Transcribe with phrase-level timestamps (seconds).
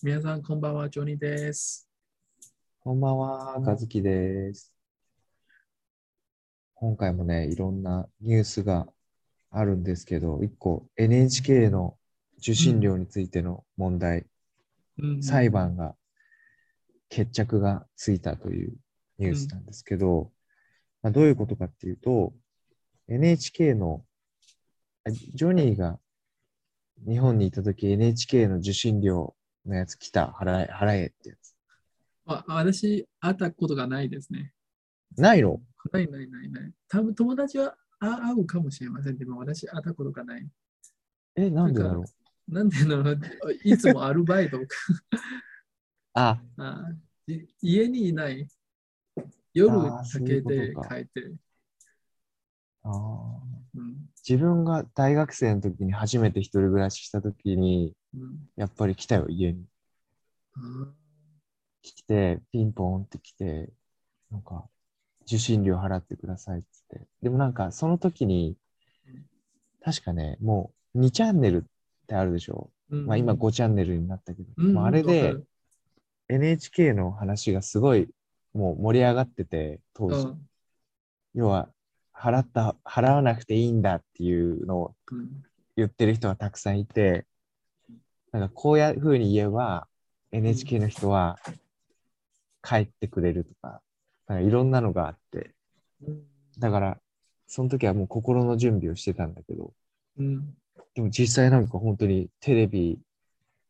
[0.00, 1.88] 皆さん、こんばんは、ジョニーです。
[2.78, 4.72] こんばんは、和樹です。
[6.74, 8.86] 今回もね、いろんなニュースが
[9.50, 11.98] あるんですけど、一個 NHK の
[12.38, 14.26] 受信料についての問題、
[14.98, 15.96] うん裁判が
[17.08, 18.76] 決着がついたという
[19.18, 20.30] ニュースなんですけど、
[21.02, 22.32] まあ、どういうことかっていうと、
[23.08, 24.04] NHK の、
[25.04, 25.98] あジョニーが
[27.04, 29.34] 日本にいたとき NHK の受信料
[29.68, 31.54] のやつ来た、払え、払えってやつ。
[32.26, 34.52] あ私、会ったことがないですね。
[35.16, 35.60] ないの？
[35.92, 36.72] ないないないない。
[36.88, 39.18] 多分友達はあ会うかもしれません。
[39.18, 40.46] でも私、会ったことがない。
[41.36, 42.02] え、なんでだろ
[42.48, 42.52] う？
[42.52, 43.04] なんでの
[43.62, 44.64] いつもアルバイトか
[46.14, 46.88] あ、あ
[47.26, 48.48] い家にいない。
[49.52, 51.32] 夜だけで帰って。
[52.84, 53.96] あーうん
[54.28, 59.64] 自分が大学生の時に初めて一人暮らしした時に、うんやっぱり来たよ、家に。
[60.54, 60.86] あー
[61.82, 63.70] 来て、ピンポンって来て、
[64.30, 64.68] なんか、
[65.22, 67.06] 受信料払ってくださいっつって。
[67.22, 68.56] でもなんか、その時に、
[69.80, 71.62] 確かね、もう2チャンネルっ
[72.06, 72.70] てあるでしょ。
[72.90, 75.36] うんまあ今5チャンネルになったけど、うんもうあれで
[76.28, 78.08] NHK の話がすごい
[78.54, 80.26] もう盛り上がってて、当時。
[80.26, 80.48] うん
[81.34, 81.68] 要は、
[82.12, 85.44] 払った、払わなくていいんだっていうのをうん
[85.76, 87.26] 言ってる人がたくさんいて、
[88.32, 89.88] なんかこういうふうに言えば
[90.32, 91.38] NHK の人は
[92.62, 93.80] 帰ってくれるとか、
[94.26, 95.54] なんかいろんなのがあって、
[96.06, 96.22] うん。
[96.58, 96.98] だから
[97.46, 99.72] その時はもう心の準備をしてたんだけど、
[100.18, 100.54] うん。
[100.94, 102.98] でも実際なんか本当にテレビ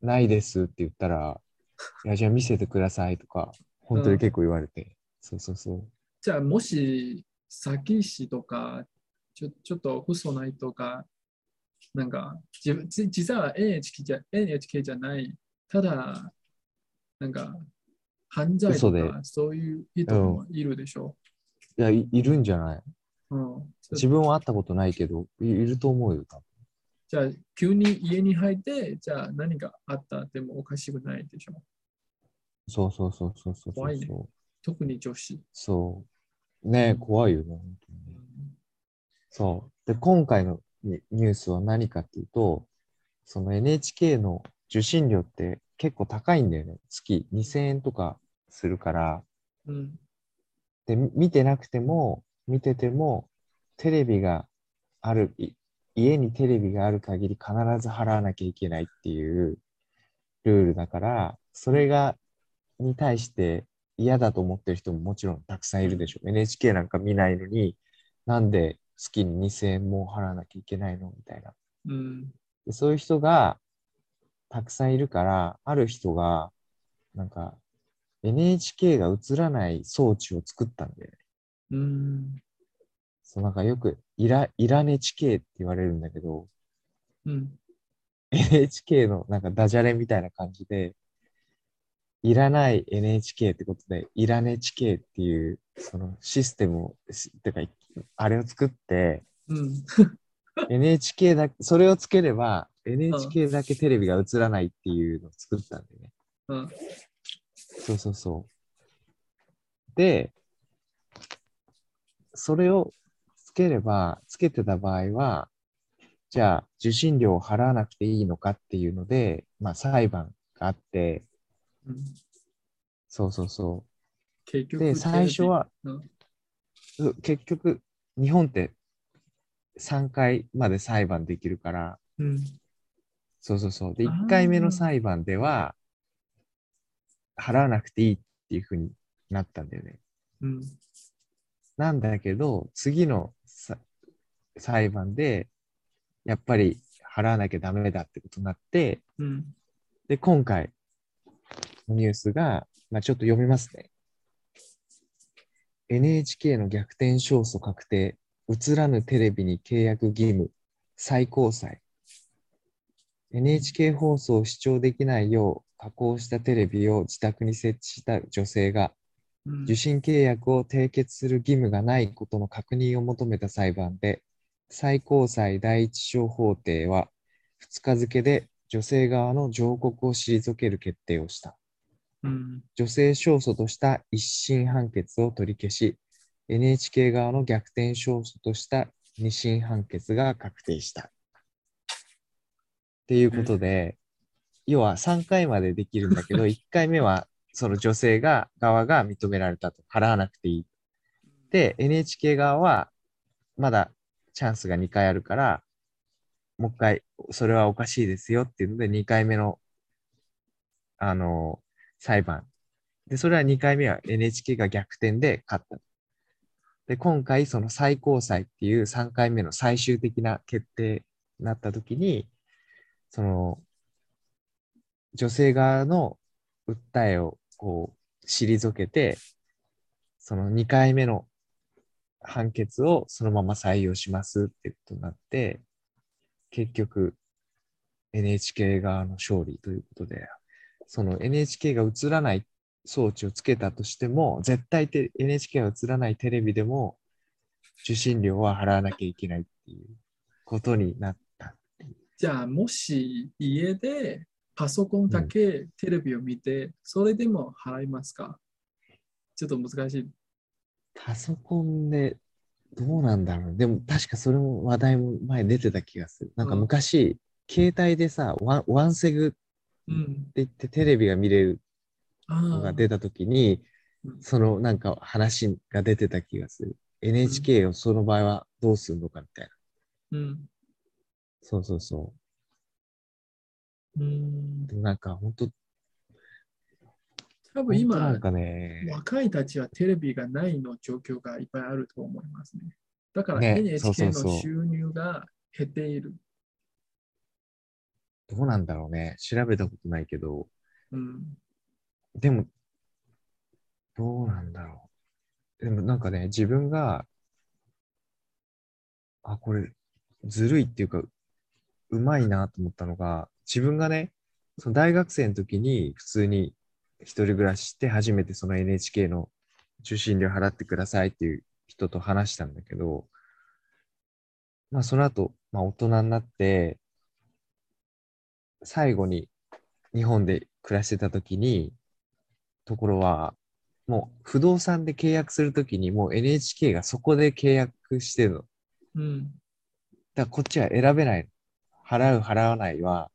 [0.03, 1.41] ないですって言ったら、
[2.05, 5.89] いやじゃあ見せてくださいとか、本当に結構言われて、そうそうそう。
[6.21, 8.85] じゃあ、もし、詐欺師とか、
[9.35, 11.07] ちょちょっと嘘ないとか、
[11.95, 15.35] なんか、自分じ実際は NHK じゃ NHK じゃない、
[15.69, 16.33] ただ、
[17.19, 17.55] なんか、
[18.29, 21.17] 犯罪とか、そういう人もいるでしょ。
[21.79, 22.83] いやい、いるんじゃない？
[23.31, 26.45] うん自分は会ったことないけど、いいると思うよ、多分。
[27.09, 31.63] じゃあ、急に家に入って、じゃあ何があったってもおかしくないでしょ。
[32.69, 34.29] そうそうそうそうそうそう怖いねそう。
[34.63, 35.41] 特に女子。
[35.55, 36.05] そ
[36.63, 36.69] う。
[36.69, 38.21] ね怖いよね、本当にね。
[39.31, 39.91] そう。
[39.91, 42.67] で、今回のニニュースは何かっていうと、
[43.25, 46.77] その NHK の受信料って結構高いんだよね。
[46.89, 48.19] 月2000円とか
[48.51, 49.23] するから。
[49.67, 49.99] うん。
[50.87, 53.29] で、み見てなくても、見てても、
[53.77, 54.47] テレビが
[55.01, 55.53] ある、い
[55.95, 59.59] 家にテレビがある限り必ず払わなきゃいけないっていう
[60.45, 62.17] ルールだから、それが、
[62.79, 66.29] に対して嫌だと思ってる人ももちろんたくさんいるでしょう。
[66.29, 67.77] NHK なんか見ないのに、
[68.27, 71.55] なんで月に2000円も払わなきゃいけないのみたいな。
[71.87, 72.31] うん。
[72.67, 73.59] でそういう人が
[74.49, 76.51] たくさんいるから、ある人が、
[77.15, 77.55] なんか、
[78.23, 81.19] NHK が映らない装置を作ったんだよね。
[81.71, 82.43] うん。
[83.23, 86.49] そう、なんかよく、イラ、イラネチ系って言われるんだけど、
[87.27, 87.59] うん。
[88.31, 90.95] NHK のなんかダジャレみたいな感じで、
[92.23, 97.61] いらない NHK ってことで、イラネチ系っていう、そのシステムを、してか、
[98.17, 99.85] あれを作って、うん。
[100.69, 106.11] NHK だけ、それをつければ、NHK だけテレビが映らないっていうのを作ったんだよね。
[106.49, 106.69] うん。
[107.55, 109.93] そうそうそう。
[109.95, 110.31] で、
[112.35, 112.93] それを
[113.37, 115.49] つければ、つけてた場合は、
[116.31, 121.25] じゃあ受信料を払わなくていいのかっていうので、まあ裁判があって、
[121.87, 122.05] うん
[123.11, 123.85] そうそうそ
[124.45, 126.11] 結局、で最初はうん
[126.99, 127.15] う。
[127.23, 127.81] 結局、
[128.19, 128.73] 日本って
[129.77, 132.39] 3回まで裁判できるから、うん。
[133.41, 133.95] そうそうそう。
[133.95, 135.75] で、あー1回目の裁判では、
[137.41, 138.19] 払わなくていいっ
[138.49, 138.91] ていうふうに
[139.31, 139.99] なったんだよね。
[140.43, 140.63] うん。
[141.77, 143.79] なんだけど、次のさ
[144.59, 145.49] 裁判で、
[146.25, 146.79] やっぱり
[147.15, 149.55] 払わなきゃダメだってことになって、うん。
[150.09, 150.71] で、今回
[151.89, 153.91] のニュースが、まあ、ちょっと読みますね。
[155.91, 158.19] NHK の逆転勝訴確定、
[158.49, 160.51] 映らぬテレビに契約義務、
[160.97, 161.81] 最高裁。
[163.33, 168.93] NHK 放送を視聴できないよう加工したテレビを自宅に設置した女性が、
[169.47, 174.23] うん受信契約を締結する義務がないことの確認を求めた裁判で、
[174.69, 177.09] 最高裁第一小法廷は
[177.63, 181.57] 2日付で女性側の上告を退ける決定をした。
[182.23, 182.63] うん。
[182.75, 185.97] 女性勝訴とした一審判決を取り消し、
[186.49, 188.89] NHK 側の逆転勝訴とした
[189.19, 191.03] 二審判決が確定した。
[191.03, 191.11] っ
[193.07, 193.97] ていうことで、
[194.67, 199.83] 要は3回までできるんだけど、 1回目はその女性が、側が認められたと。
[199.93, 200.67] 払わなくていい。
[201.51, 202.91] で、NHK 側は、
[203.57, 203.91] まだ
[204.33, 205.63] チャンスが2回あるから、
[206.57, 209.59] もう一回、それはおかしいですよっていうので、2回目の、
[210.99, 211.61] あの、
[211.99, 212.47] 裁判。
[213.07, 215.79] で、それは2回目は NHK が逆転で勝った。
[216.87, 221.05] で、今回、その最高裁っていう3回目の最終的な決定
[221.39, 222.29] になったときに、
[223.11, 223.63] その、
[225.15, 226.19] 女性側の
[226.69, 229.19] 訴えをこう退けて、
[230.19, 231.27] その2回目の
[232.21, 235.61] 判決をそのまま採用しますってことになって、
[236.51, 237.15] 結局
[238.13, 240.29] NHK 側の勝利ということで、
[240.89, 242.45] その NHK が映らない
[242.85, 246.97] 装置をつけたとしても、絶対て NHK が映らないテレビでも
[247.85, 249.87] 受信料は払わなきゃいけないっていう
[250.45, 251.55] ことになった。
[252.17, 254.27] じゃあ、もし家で
[254.57, 258.39] パソコンだけテレビを見て、それでも払いますか？
[259.37, 260.09] ちょっと難しい。
[260.95, 262.17] パソコンで
[262.75, 263.57] どうなんだろう。
[263.57, 266.33] でも確かそれも話題も前出てた気がする。
[266.35, 267.19] なんかうん昔、
[267.49, 269.35] 携帯でさ、ワンワンセグ
[269.89, 270.27] ってうん。
[270.35, 271.61] 言ってテレビが見れる
[272.29, 273.69] のが出たときに、うん
[274.21, 276.77] そのなんか話が出てた気がする。
[277.03, 279.49] NHK をその場合はどうするのかみたい
[280.13, 280.19] な。
[280.19, 280.39] うん。
[281.43, 282.13] そうそうそ
[283.99, 284.67] うんう。
[284.67, 285.49] でもなんか本当、
[287.55, 292.77] 多分今、なんかね、若いたちはテレビがないの状況がいっぱいあると思いますね。
[293.15, 295.27] だからね NHK そうそうそうの収入が
[295.57, 296.15] 減っている。
[298.29, 299.17] どうなんだろうね。
[299.19, 300.49] 調べたことないけど、
[300.93, 301.37] うん。
[302.15, 302.47] でも、
[303.97, 304.91] どうなんだろ
[305.61, 305.65] う。
[305.65, 307.07] でもなんかね、自分が、
[309.23, 309.73] あ、これ、
[310.25, 311.03] ずるいっていうか、
[311.91, 314.13] うまいなと思ったのが、自分がね、
[314.59, 316.55] その大学生の時に普通に
[317.01, 319.31] 一人暮らしして初めてその NHK の
[319.81, 323.07] 受信料払ってくださいっていう人と話したんだけど、
[324.71, 326.79] まあその後、まあ大人になって、
[328.63, 329.29] 最後に
[329.95, 331.73] 日本で暮らしてた時に、
[332.65, 333.35] ところは、
[333.87, 338.45] もう不動産で契約するときにもう NHK がそこで契約してるの。
[338.97, 339.23] うん。
[339.23, 339.33] だか
[340.17, 341.31] らこっちは選べないの。
[341.87, 343.11] 払う、払わないは、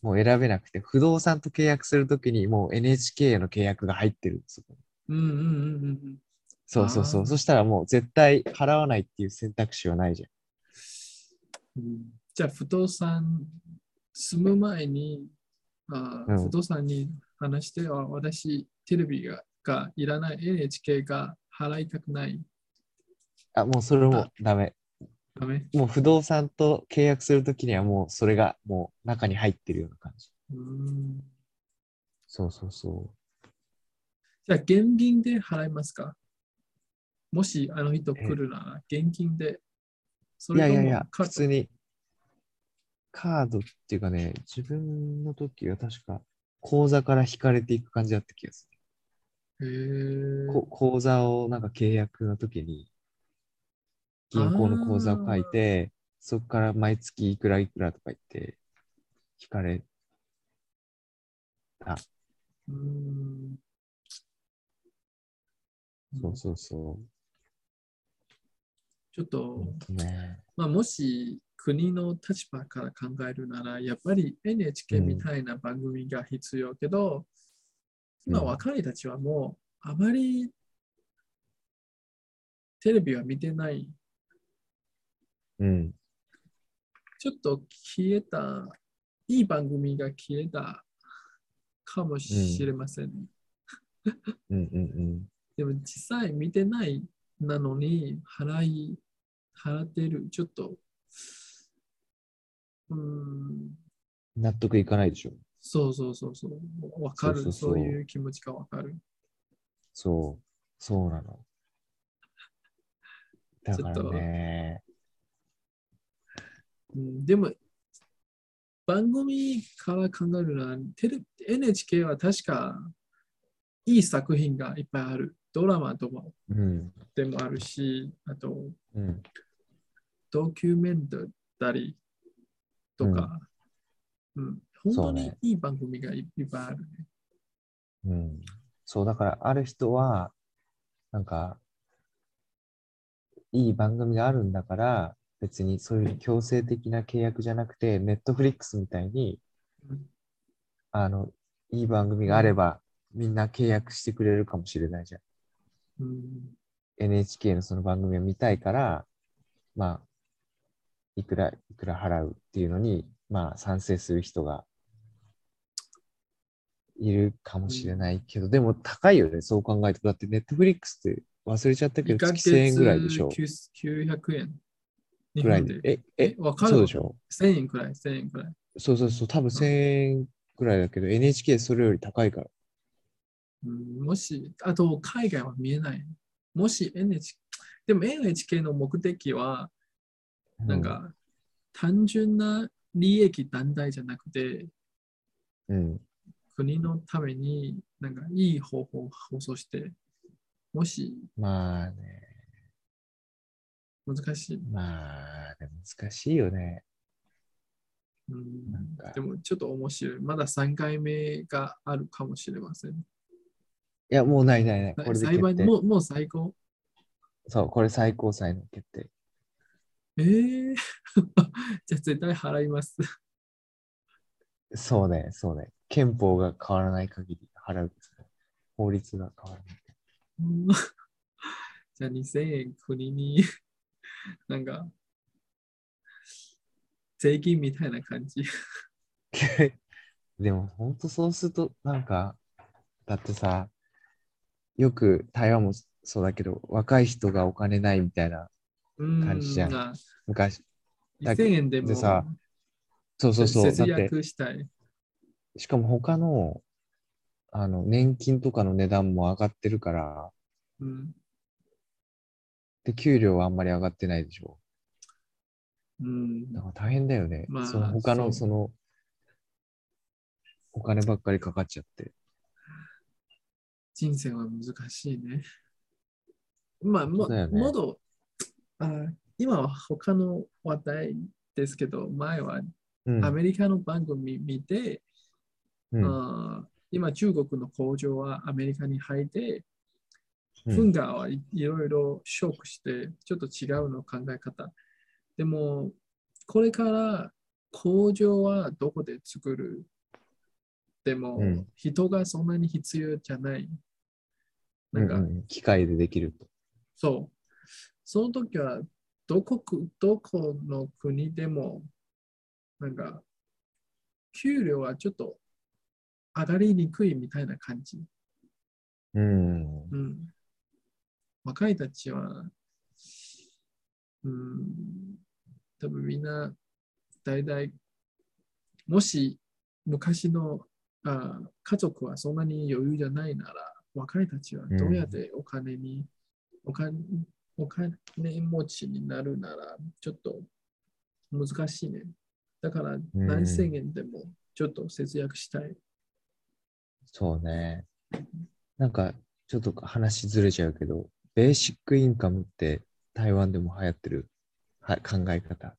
[0.00, 4.64] もう選べなくて、不動産と契約するときにもう NHK の契約が入ってるんですよ。
[5.08, 6.16] うんうんうんうん
[6.66, 7.26] そうそうそう。
[7.26, 11.82] そしたらもう絶対払わないっていう選択肢はないじゃん。
[11.82, 11.98] うん。
[12.34, 13.46] じゃあ、不動産
[14.14, 15.26] 住む前に、
[15.92, 22.40] あうん不動産に話して、あ私、テレビががいらない NHK が払いたくない。
[23.54, 24.74] あ、もうそれもダメ。
[25.34, 30.30] ダメもう不動産と契約するときにはもうそれがもう中に入ってるような感じ。
[30.52, 31.20] うん。
[32.28, 33.10] そうそうそ
[34.46, 36.14] じゃあ、現金で払いますか？
[37.32, 39.58] もしあの人来るなら、現金で。
[40.38, 40.56] そう。
[40.56, 41.68] いやいやいや、普通に
[43.14, 46.20] カードっていうかね、自分の時は確か
[46.60, 48.68] 口座から引かれていく感じだった気がす
[49.60, 50.50] へる。
[50.50, 52.90] ーこ口座をなんか契約の時に
[54.30, 58.58] 銀行の口座を書いて、そこから毎月いくらいくらとか言って
[59.40, 59.84] 引かれ
[61.78, 61.96] た。
[62.68, 63.54] うん
[66.20, 66.98] そうそうそ
[69.12, 69.92] ちょっと、う。
[69.92, 77.24] ね、まあ、もし国の立場から考えるなら、やっぱり NHK みたいな番組が必要けど、
[78.26, 80.50] 今うん若いたちはもうあまり
[82.80, 83.88] テレビは見てない。
[85.58, 85.92] うん。
[87.18, 88.68] ちょっと消えた、
[89.26, 90.84] いい番組が消えた
[91.82, 93.10] かもしれません。
[94.04, 94.14] うん
[94.50, 95.28] うんうん。
[95.56, 97.02] でも実際見てない
[97.40, 98.98] なのに払い、
[99.56, 100.28] 払ってる。
[100.28, 100.78] ちょっと、
[102.90, 103.70] うーん、
[104.36, 105.32] 納得いかないでしょ。
[105.60, 107.02] そうそうそうそう。
[107.02, 108.96] わかるそうそうそうそういう気持ちがわかる。
[109.92, 110.42] そう。
[110.78, 111.38] そうなの。
[113.64, 114.82] だからね。
[116.94, 117.50] うん、でも、
[118.86, 122.78] 番組から考えるなら、テレ NHK は確か
[123.86, 125.36] いい作品がいっぱいある。
[125.52, 126.92] ドラマともうん。
[127.14, 129.22] でもあるし、あとうん。
[130.30, 131.08] ドキュメン
[131.58, 132.03] タリー
[132.96, 133.40] とか、
[134.36, 137.06] うん本当にいい番組がいいっぱいあるね。
[138.04, 138.40] うん。
[138.84, 140.30] そう、だから、ある人は、
[141.10, 141.58] なんか、
[143.52, 149.38] いい番組があるんだから、別にそういう強制的な契約じゃなくて、ネットフリックスみたいに
[149.88, 150.06] うん、
[150.92, 151.30] あの、
[151.70, 152.80] いい番組があれば、
[153.14, 155.20] みんな契約してくれるかもしれないじゃん。
[156.00, 156.54] うん。
[156.98, 159.06] NHK のその番組を見たいから、
[159.76, 160.00] まあ、
[161.16, 164.64] いくら、いくら払うっていうのに、まあ、賛成する人が
[166.98, 170.08] いるかもしれないけど、でも高いよね、そう考えると。
[170.08, 173.28] だって、ネットフリックスって忘れちゃったけ1ど、ヶ月1000円ぐらいでしょ。
[173.28, 174.54] 900円。
[175.34, 175.80] 日ぐらい本で。。
[175.80, 176.70] でえ、ええ、わかる？
[176.72, 178.52] そうでしょ？1000円くらい、1000円くらい。
[178.76, 182.46] そうそうそう、多分1000円ぐらいだけど、NHK それより高いから。
[183.66, 186.04] うん、もし、あと海外は見えない。
[186.54, 187.38] もし NHK、
[187.86, 189.70] でも NHK の目的は、
[190.66, 191.12] なんか、
[191.72, 194.66] 単純な利益団体じゃなくて、
[195.68, 196.00] うん、
[196.56, 199.92] 国のためになんかいい方法を放送して、
[200.72, 202.24] もしまあね、
[204.06, 204.62] 難しい。
[204.70, 205.56] まあ、
[205.98, 206.82] 難しいよね。
[208.28, 210.20] うんでもちょっと面白い。
[210.20, 212.90] まだ3回目があるかもしれません。
[212.90, 212.94] い
[214.08, 214.94] や、もうないないない。
[214.94, 215.64] これで幸い決定。
[215.64, 216.54] もうもう最高。
[217.48, 219.08] そう、これ最高裁の決定。
[220.16, 220.74] えー、
[221.86, 222.96] じゃあ絶対払います。
[224.74, 225.72] そうね、そうね。
[225.88, 228.26] 憲法が変わらない限り払うですね。
[228.76, 229.80] 法律が変わらない。
[230.40, 230.68] うん
[231.94, 233.44] じゃあ2000円国に
[234.48, 234.90] なんか
[237.18, 238.42] 税金みたいな感じ。
[240.38, 242.36] でも、本当そうすると、なんか、
[243.06, 243.70] だってさ、
[244.76, 248.48] よく台湾もそうだけど、若い人がお金ないみたいな、うん
[248.96, 249.92] 感じじゃんあ
[250.26, 250.62] 昔。
[251.22, 252.24] だ2000円でもでさ
[253.18, 253.64] そうそうそう。
[253.64, 254.66] だ節約したい。
[255.56, 256.60] しかも他の、
[257.52, 260.30] あの、年金とかの値段も上がってるから、
[260.80, 261.14] うん
[262.84, 264.58] で、給料はあんまり上がってないでしょ。
[266.02, 267.46] うんだから大変だよね。
[267.48, 268.70] まあその他の、その、
[270.72, 272.12] お金ばっかりかかっちゃって。
[273.94, 275.44] 人生は難しいね。
[276.82, 277.98] まあ、もねもど
[278.78, 279.06] あ
[279.38, 281.16] 今は他の話題
[281.54, 282.60] ですけど、前は
[283.06, 283.24] うん。
[283.24, 285.02] アメリカの番組見て、
[285.92, 289.64] うんあ今中国の工場はアメリカに入って、
[290.66, 294.72] うん文化はいいろいろショックして、ちょっと違うの考え方。
[295.36, 295.90] でも、
[296.46, 297.32] これから
[297.70, 299.84] 工場はどこで作る？
[301.04, 303.68] でも、うん人がそんなに必要じゃない。
[304.92, 306.46] なんか、うんうん機械でできると。
[306.96, 307.30] そう。
[308.04, 308.80] その時は、
[309.26, 311.82] どこく、どこの国でも、
[312.78, 313.22] なんか、
[314.32, 315.38] 給料はちょっと
[316.34, 318.02] 上がりにくいみたいな感じ。
[319.14, 319.88] うん。
[319.90, 320.28] うん。
[321.44, 322.44] 若いたちは、
[324.24, 325.16] うん、
[325.80, 326.54] 多分みんな、
[327.22, 327.72] 大体、
[328.86, 329.38] もし
[329.86, 330.60] 昔の
[331.04, 333.54] あ家族はそんなに余裕じゃないなら、
[333.94, 336.04] 若いたちはどうやってお金に、
[336.64, 336.92] お金
[337.56, 340.42] お金持ちになるなら、ちょっと
[341.30, 342.02] 難しいね。
[342.60, 345.76] だから何千円でもちょっと節約したい。
[347.12, 347.84] そうね。
[348.78, 349.14] なんか、
[349.46, 352.82] ちょっと話ずれちゃうけど、ベーシックインカムって
[353.12, 354.26] 台湾でも流行ってる？
[354.80, 355.76] は考え方。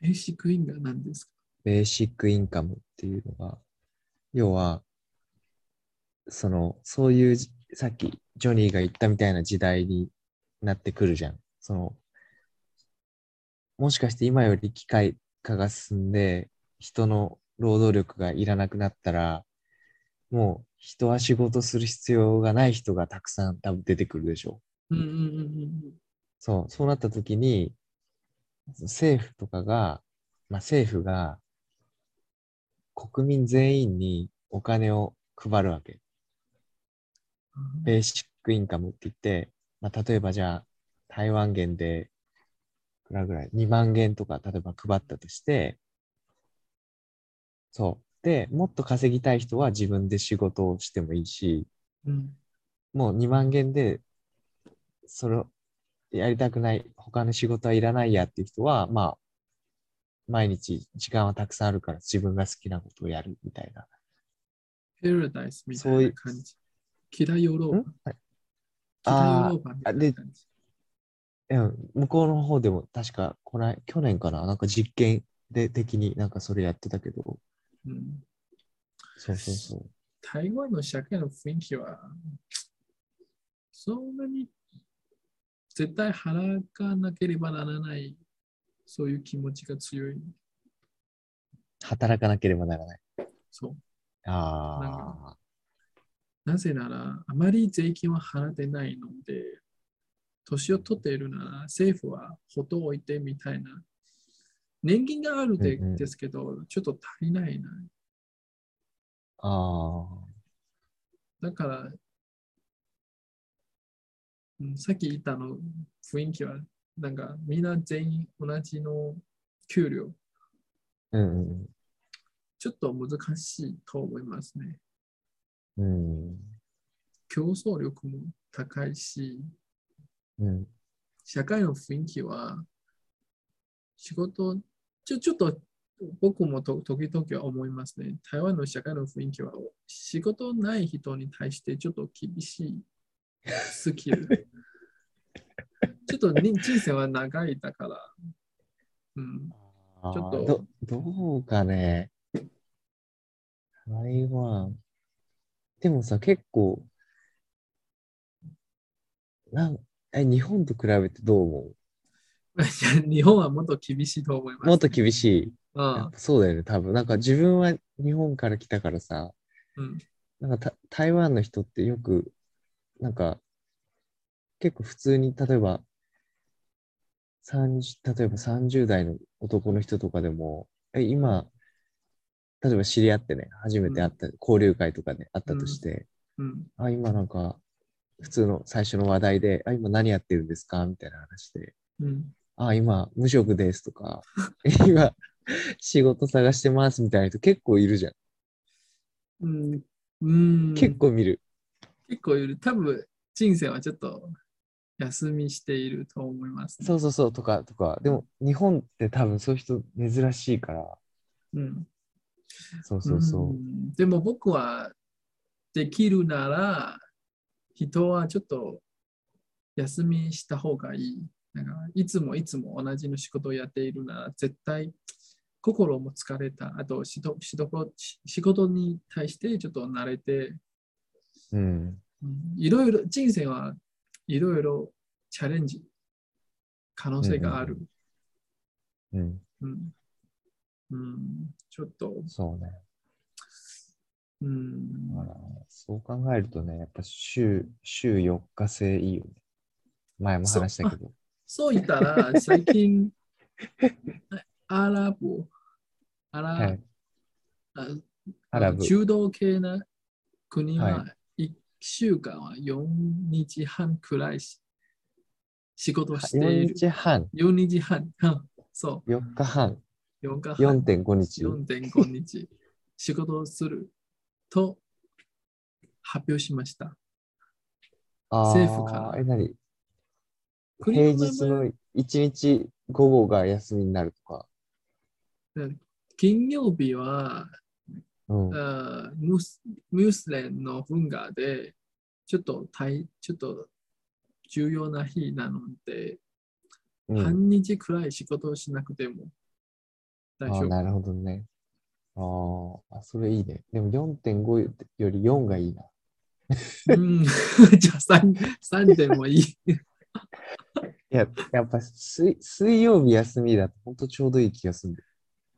[0.00, 1.30] ベーシックインが何ですか？
[1.64, 3.58] ベーシックインカムっていうのが、
[4.32, 4.82] 要は、
[6.28, 10.08] その、そういうじ、さっきジョニーが言ったみたいな時代に
[10.62, 11.38] なってくるじゃん。
[11.60, 11.96] その、
[13.78, 19.44] もしかして今より機械化が進んで、人の労働力がいらなくなったら、
[20.30, 24.96] もう人は仕事する必要がない人がたくさん多分出てくるでしょう。
[24.96, 25.92] うんうんうんうん
[26.38, 27.72] そう、そうなった時に、
[28.80, 30.02] 政府とかが、
[30.48, 31.38] まあ政府が
[32.94, 36.00] 国民全員にお金を配るわけ。
[37.56, 37.82] うん。
[37.82, 39.50] ベーシックインカムって言って、
[39.80, 40.66] まあ例えばじゃあ
[41.08, 42.10] 台湾元で、
[43.04, 45.78] いくらぐらい ?2 万元とか例えば配ったとして、
[47.70, 48.04] そう。
[48.22, 51.66] で、もっと稼ぎたい人は自分で仕事をしてもいいし、
[52.06, 52.36] うん
[52.92, 54.00] もう2万元で、
[55.06, 55.50] それを
[56.10, 59.18] やりたくない、他の仕事はいらないやっていう人は、まあ、
[60.26, 63.86] 毎日時間はたくさんあるから自分が好きなことをやるみたいな。
[65.02, 66.54] パラダイスみたそういな感じ。
[67.10, 67.70] 北ヨーロ。
[68.04, 68.16] はい
[69.02, 70.46] 北ヨーロッパみたいな感じ。
[71.50, 77.38] うん向こうの方でも確か、この去年かな、なんか実験で的になんかそれやってたけど、
[77.86, 78.22] うん
[79.16, 79.90] そうそうそう。
[80.22, 81.98] 台湾の社会の雰囲気は、
[83.72, 84.48] そんなに
[85.74, 88.16] 絶対払わなければならない、
[88.86, 90.20] そういう気持ちが強い。
[91.82, 93.00] 働かなければならない。
[93.50, 93.76] そう。
[94.30, 95.39] ああ。
[96.50, 99.44] なぜなら、あまり税金は払ってないので、
[100.44, 103.80] 年を取っているなら政府はほど置いてみたいな。
[104.82, 107.70] 年金があるで,、うんうんですけど、ちょっと足りないな。
[109.42, 110.08] あ
[111.40, 111.92] だから、
[114.60, 115.56] うんさっき言ったの
[116.12, 116.58] 雰囲気は、
[116.98, 119.14] なんかみんな全員同じの
[119.68, 120.12] 給料、
[121.12, 121.18] あ。
[121.18, 121.66] うん
[122.58, 124.80] ちょっと難しいと思いますね。
[125.80, 126.28] うん。
[126.28, 126.38] うん。
[127.28, 128.18] 競争力も
[128.52, 129.40] 高いし、
[130.38, 130.66] うん。
[131.24, 132.62] 社会の雰囲気は、
[133.96, 134.56] 仕事、
[135.04, 135.60] ちょちょっと
[136.20, 138.16] 僕もと時々思いますね。
[138.30, 139.52] 台湾の社会の雰囲気は、
[139.86, 142.82] 仕事ない人に対してちょっと厳しい
[143.44, 144.26] スキル。
[146.06, 148.14] ちょっとに人生は長いだから。
[149.16, 152.10] うん、ちょっとど、どうかね。
[153.86, 154.76] 台湾。
[155.80, 156.82] でもさ、結構、
[159.52, 159.78] なん、
[160.12, 161.74] え、日本と比べてどう思い
[162.58, 162.64] や
[163.08, 164.66] 日本はもっと厳しいと思います。
[164.66, 165.54] うもっと厳しい？
[165.94, 166.92] やあっぱそうだよね、多分。
[166.92, 169.32] なんか自分は日本から来たからさ、
[169.76, 169.98] うん
[170.40, 172.32] なんかた台湾の人ってよく、
[173.00, 173.40] なんか、
[174.60, 175.82] 結構普通に、例えば、
[177.42, 181.46] 30例えば30代の男の人とかでも、え、今、
[182.62, 186.06] 例えば知り合ってね、初めて会った、交流会とかで会ったとして、
[186.38, 187.56] うんあ、今なんか、
[188.20, 190.84] 普通の最初の話題で、あ、今何やってるんですか？
[190.86, 194.20] みたいな話で、うんあ、今、無職ですとか、
[194.86, 195.14] 今、
[195.80, 198.12] 仕事探してますみたいな人結構いるじゃん。
[199.40, 199.80] うん
[200.20, 200.32] う
[200.72, 201.40] ん、結構見る。
[202.08, 202.58] 結構いる。
[202.58, 204.28] 多分人生はちょっと
[204.98, 206.86] 休みしていると思います、ね。
[206.86, 207.98] そうそうそうとか、とか。
[208.02, 210.98] でも、日本って多分そういう人珍しいから、
[211.54, 211.86] うん
[212.82, 213.52] そうそうそうう。
[213.54, 214.90] んでも僕は
[215.74, 216.98] できるなら
[217.74, 218.80] 人はちょっと
[219.76, 221.18] 休みした方がいい。
[221.52, 224.92] なんかいつもいつも同じの仕事をやっているなら絶対
[225.60, 226.72] 心も疲れた。
[226.78, 230.54] あと仕事に対してちょっと慣れて、
[231.52, 231.60] うん。
[232.22, 233.74] うんいろいろ人生は
[234.26, 234.92] いろいろ
[235.30, 235.82] チャレンジ
[236.94, 237.78] 可能性がある。
[239.12, 239.20] うん。
[239.20, 239.92] うんうん、
[241.70, 242.72] ちょっと、そうね。
[244.42, 244.98] うん、
[245.68, 249.30] そう考えるとね、やっぱ週、週4日制いいよね。
[250.18, 251.12] 前も話したけど。
[251.46, 253.10] そう言ったら、 最近、
[254.66, 255.46] アラブ、
[256.32, 256.80] アラ,、はい。
[257.74, 257.88] あ
[258.50, 258.82] アラブ。
[258.82, 259.84] 中道系な
[260.48, 264.60] 国はは1週間は4日半くらいし
[265.76, 266.74] 仕事してい4る。
[266.74, 268.12] 日半、4日半。
[268.22, 269.82] うんそ4日半、う、
[270.22, 270.80] 4日半。
[270.80, 271.44] 4.5日。
[271.44, 272.48] 4.5日
[272.96, 273.90] 仕事をする
[274.50, 274.78] と
[276.02, 276.96] 発表しました。
[278.30, 279.54] あ政府からーえ、何？
[280.80, 284.46] 国平日の1日午後が休みになるとか。
[286.16, 287.48] 金曜日は
[288.28, 288.50] うん。
[289.18, 291.74] ムスムースレンの文化で
[292.26, 293.66] ちょっと大ちょっと
[294.48, 296.18] 重要な日なので、
[297.08, 299.26] うん、半日くらい仕事をしなくても
[300.40, 300.68] 大丈夫。
[300.68, 301.44] なるほどね。
[302.16, 303.62] あーあ、それいいね。
[303.72, 304.58] でも4.5
[304.98, 305.84] より4がいいな。
[306.88, 307.24] うん、
[307.78, 309.42] じゃあ 3, 3点もいい。
[311.12, 315.04] いや、やっぱ水水曜日休みだと本当ちょうどいい気がする。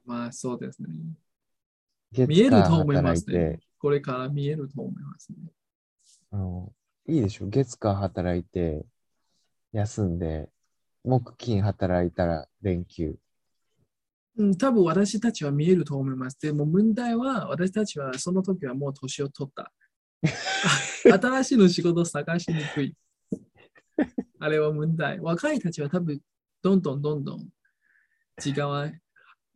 [0.04, 0.88] まあそうですね。
[2.12, 3.60] 月見える火と思いますね。
[3.78, 5.38] これから見えると思いますね。
[6.30, 6.72] あの
[7.06, 8.84] いいでしょ月火働いて、
[9.72, 10.50] 休んで、
[11.04, 13.16] 木金働いたら連休。
[14.38, 16.38] うん、多分私たちは見えると思います。
[16.40, 19.72] でも問題は私たちはその時はもう年を取った。
[21.02, 22.96] 新しいの仕事を探しにくい。
[24.38, 25.20] あれは問題。
[25.20, 26.20] 若いたちは多分
[26.62, 27.48] どんどんどんどん
[28.38, 28.92] 時間は、え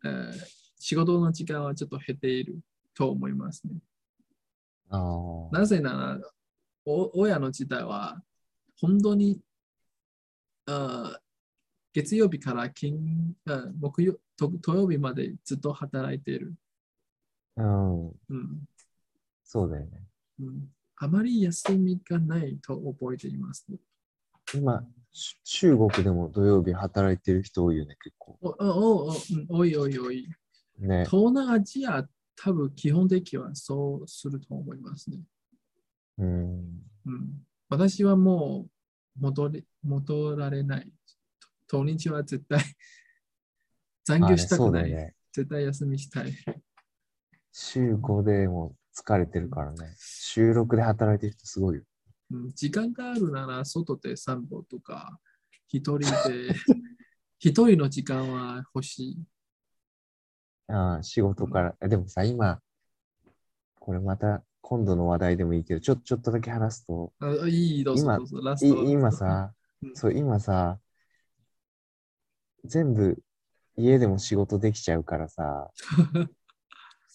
[0.04, 2.60] ー仕事の時間はちょっと減っている
[2.94, 3.74] と思いますね。
[5.50, 6.20] なぜなら、
[6.84, 8.22] お親の時代は
[8.80, 9.40] 本当に
[10.66, 11.25] あー
[11.96, 16.52] 月曜日から金あ木曜と土曜日までずっと働いている。
[17.56, 18.09] うん。
[18.09, 18.12] うん
[19.42, 20.02] そうだよね。
[20.40, 23.78] うん、あまり休みがないと覚えています、ね。
[24.52, 28.37] 今、し中国でも土曜日働いてる人多いよね、結構。
[28.42, 30.28] おおおおうんおいおいおい。
[30.78, 31.06] ね。
[31.06, 32.06] 東南アジア、
[32.37, 35.20] 多分基本的にはそうすると思いますね。
[36.18, 36.82] うん。
[37.06, 38.66] うん、私はも
[39.18, 40.92] う戻れ戻られない。
[41.68, 42.61] 土日は絶対
[44.05, 44.92] 残業したくない。
[44.92, 45.14] あね。
[45.33, 46.33] 絶対休みしたい。
[47.52, 49.94] 週5でも疲れてるからね。
[49.96, 51.83] 収録で働いてる人すごいよ。
[52.31, 55.18] うん、時間があるなら外で散歩とか、
[55.68, 56.07] 一人で、
[57.38, 59.24] 一人の時間は欲しい。
[60.68, 61.76] ああ、仕事から。
[61.81, 62.61] えでもさ、今、
[63.81, 68.02] これまた今度の話題でもいいけど、ちょちょっとだけ話すと、あいい、どうぞ
[68.76, 69.52] 今さ
[69.83, 70.81] う、んそう、今さ、
[72.66, 73.18] 全部
[73.76, 75.70] 家でも仕事できちゃうからさ、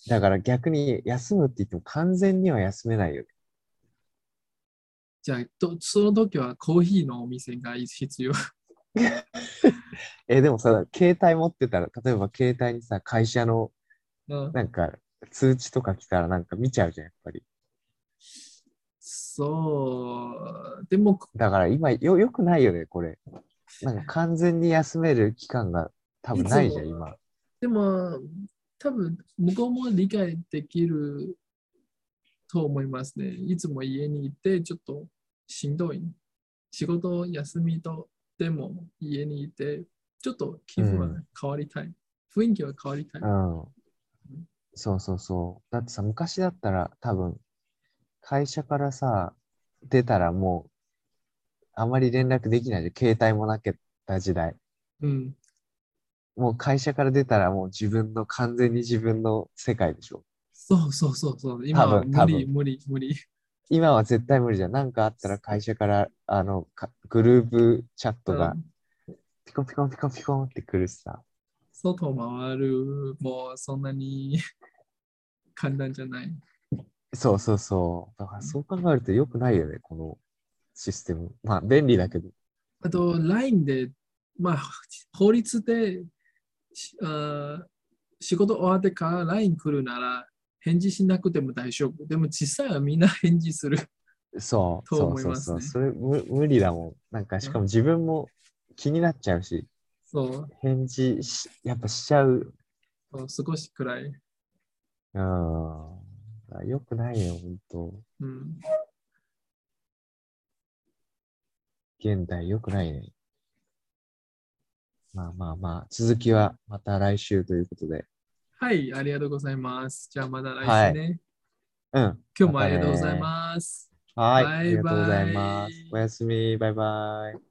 [0.08, 3.28] だから逆に休むって言っても完全には休めないよね。
[5.22, 8.32] じゃあど、その時はコーヒーのお店が必要？
[10.28, 13.72] え、でもさ、携帯持ってたら、例えば携帯にさ、会社の
[14.28, 14.92] うんなんか
[15.30, 17.44] 通知とか来たらなんか見ちゃうじゃん、やっぱり。
[19.00, 20.34] そ
[20.82, 23.20] う、でも、だから今よ、よくないよね、これ。
[23.82, 27.16] なんか完全に休める期間が多分ないじゃん、今。
[27.60, 28.20] でも、
[28.80, 31.38] 多分向こうも理解できる
[32.52, 33.30] と思いますね。
[33.30, 35.06] いつも家にいてちょっと
[35.48, 36.04] しんどい。
[36.72, 38.08] 仕事休みと
[38.38, 39.84] でも家にいて、
[40.22, 41.08] ちょっと気分は
[41.40, 41.92] 変わりたい。
[42.36, 43.22] 雰囲気は変わりたい。
[43.22, 43.64] うん。
[44.74, 45.74] そうそうそう。
[45.74, 47.38] だってさ、昔だったら多分、
[48.22, 49.34] 会社からさ、
[49.84, 50.71] 出たらもう、
[51.74, 52.94] あまり連絡できないじゃん。
[52.96, 53.74] 携帯もなかっ
[54.06, 54.56] た時代。
[55.02, 55.36] うん。
[56.36, 60.24] もう会社から出たらもう自分の、完全に自分の世界でしょ。
[60.54, 61.68] そうそうそうそう。
[61.68, 63.16] 今は無理、無理、無理。
[63.70, 64.72] 今は絶対無理じゃん。
[64.72, 68.72] なんかあったら会社から、あの、かグループチャットがうん
[69.52, 71.22] ピコンピコンピコンピコンってくるしさ。
[71.74, 74.40] 外回る、もうそんなに
[75.54, 76.32] 簡単じゃない。
[77.14, 78.20] そうそうそう。
[78.20, 80.18] だからそう考えると良くないよね、この
[80.82, 81.32] システム。
[81.44, 82.30] まあ、便利だけど。
[82.82, 83.92] あと、LINE で、
[84.40, 84.62] まあ、
[85.16, 86.04] 法律で、
[86.74, 87.64] しあ
[88.20, 90.28] 仕事終わってから LINE 来るなら、
[90.62, 92.08] 返事しなくても大丈夫。
[92.08, 93.78] でも実際はみんな返事する。
[94.40, 95.92] そう、とそう思いますねそうそう。
[95.94, 97.16] それ無無理だもん。
[97.16, 98.28] なんか、しかも自分も
[98.76, 99.68] 気になっちゃうし、
[100.06, 102.54] そう返事し、やっぱしちゃう。
[103.12, 104.12] そう、少しくらい。
[105.14, 106.68] うん。
[106.68, 108.60] よくないよ、本当うん、
[112.04, 113.14] 現代よくないね。
[115.14, 118.06] まあまあまあ、続きはまた来週ということで。
[118.60, 120.10] はい、ありがとうございます。
[120.12, 121.20] じゃあまた来週ね。
[121.94, 122.04] うん。
[122.40, 123.20] 今日もありがとうございす。
[123.20, 123.92] ます。
[124.16, 125.74] はい、ありがとうございます。
[125.92, 127.51] おやすみ、バイバイ。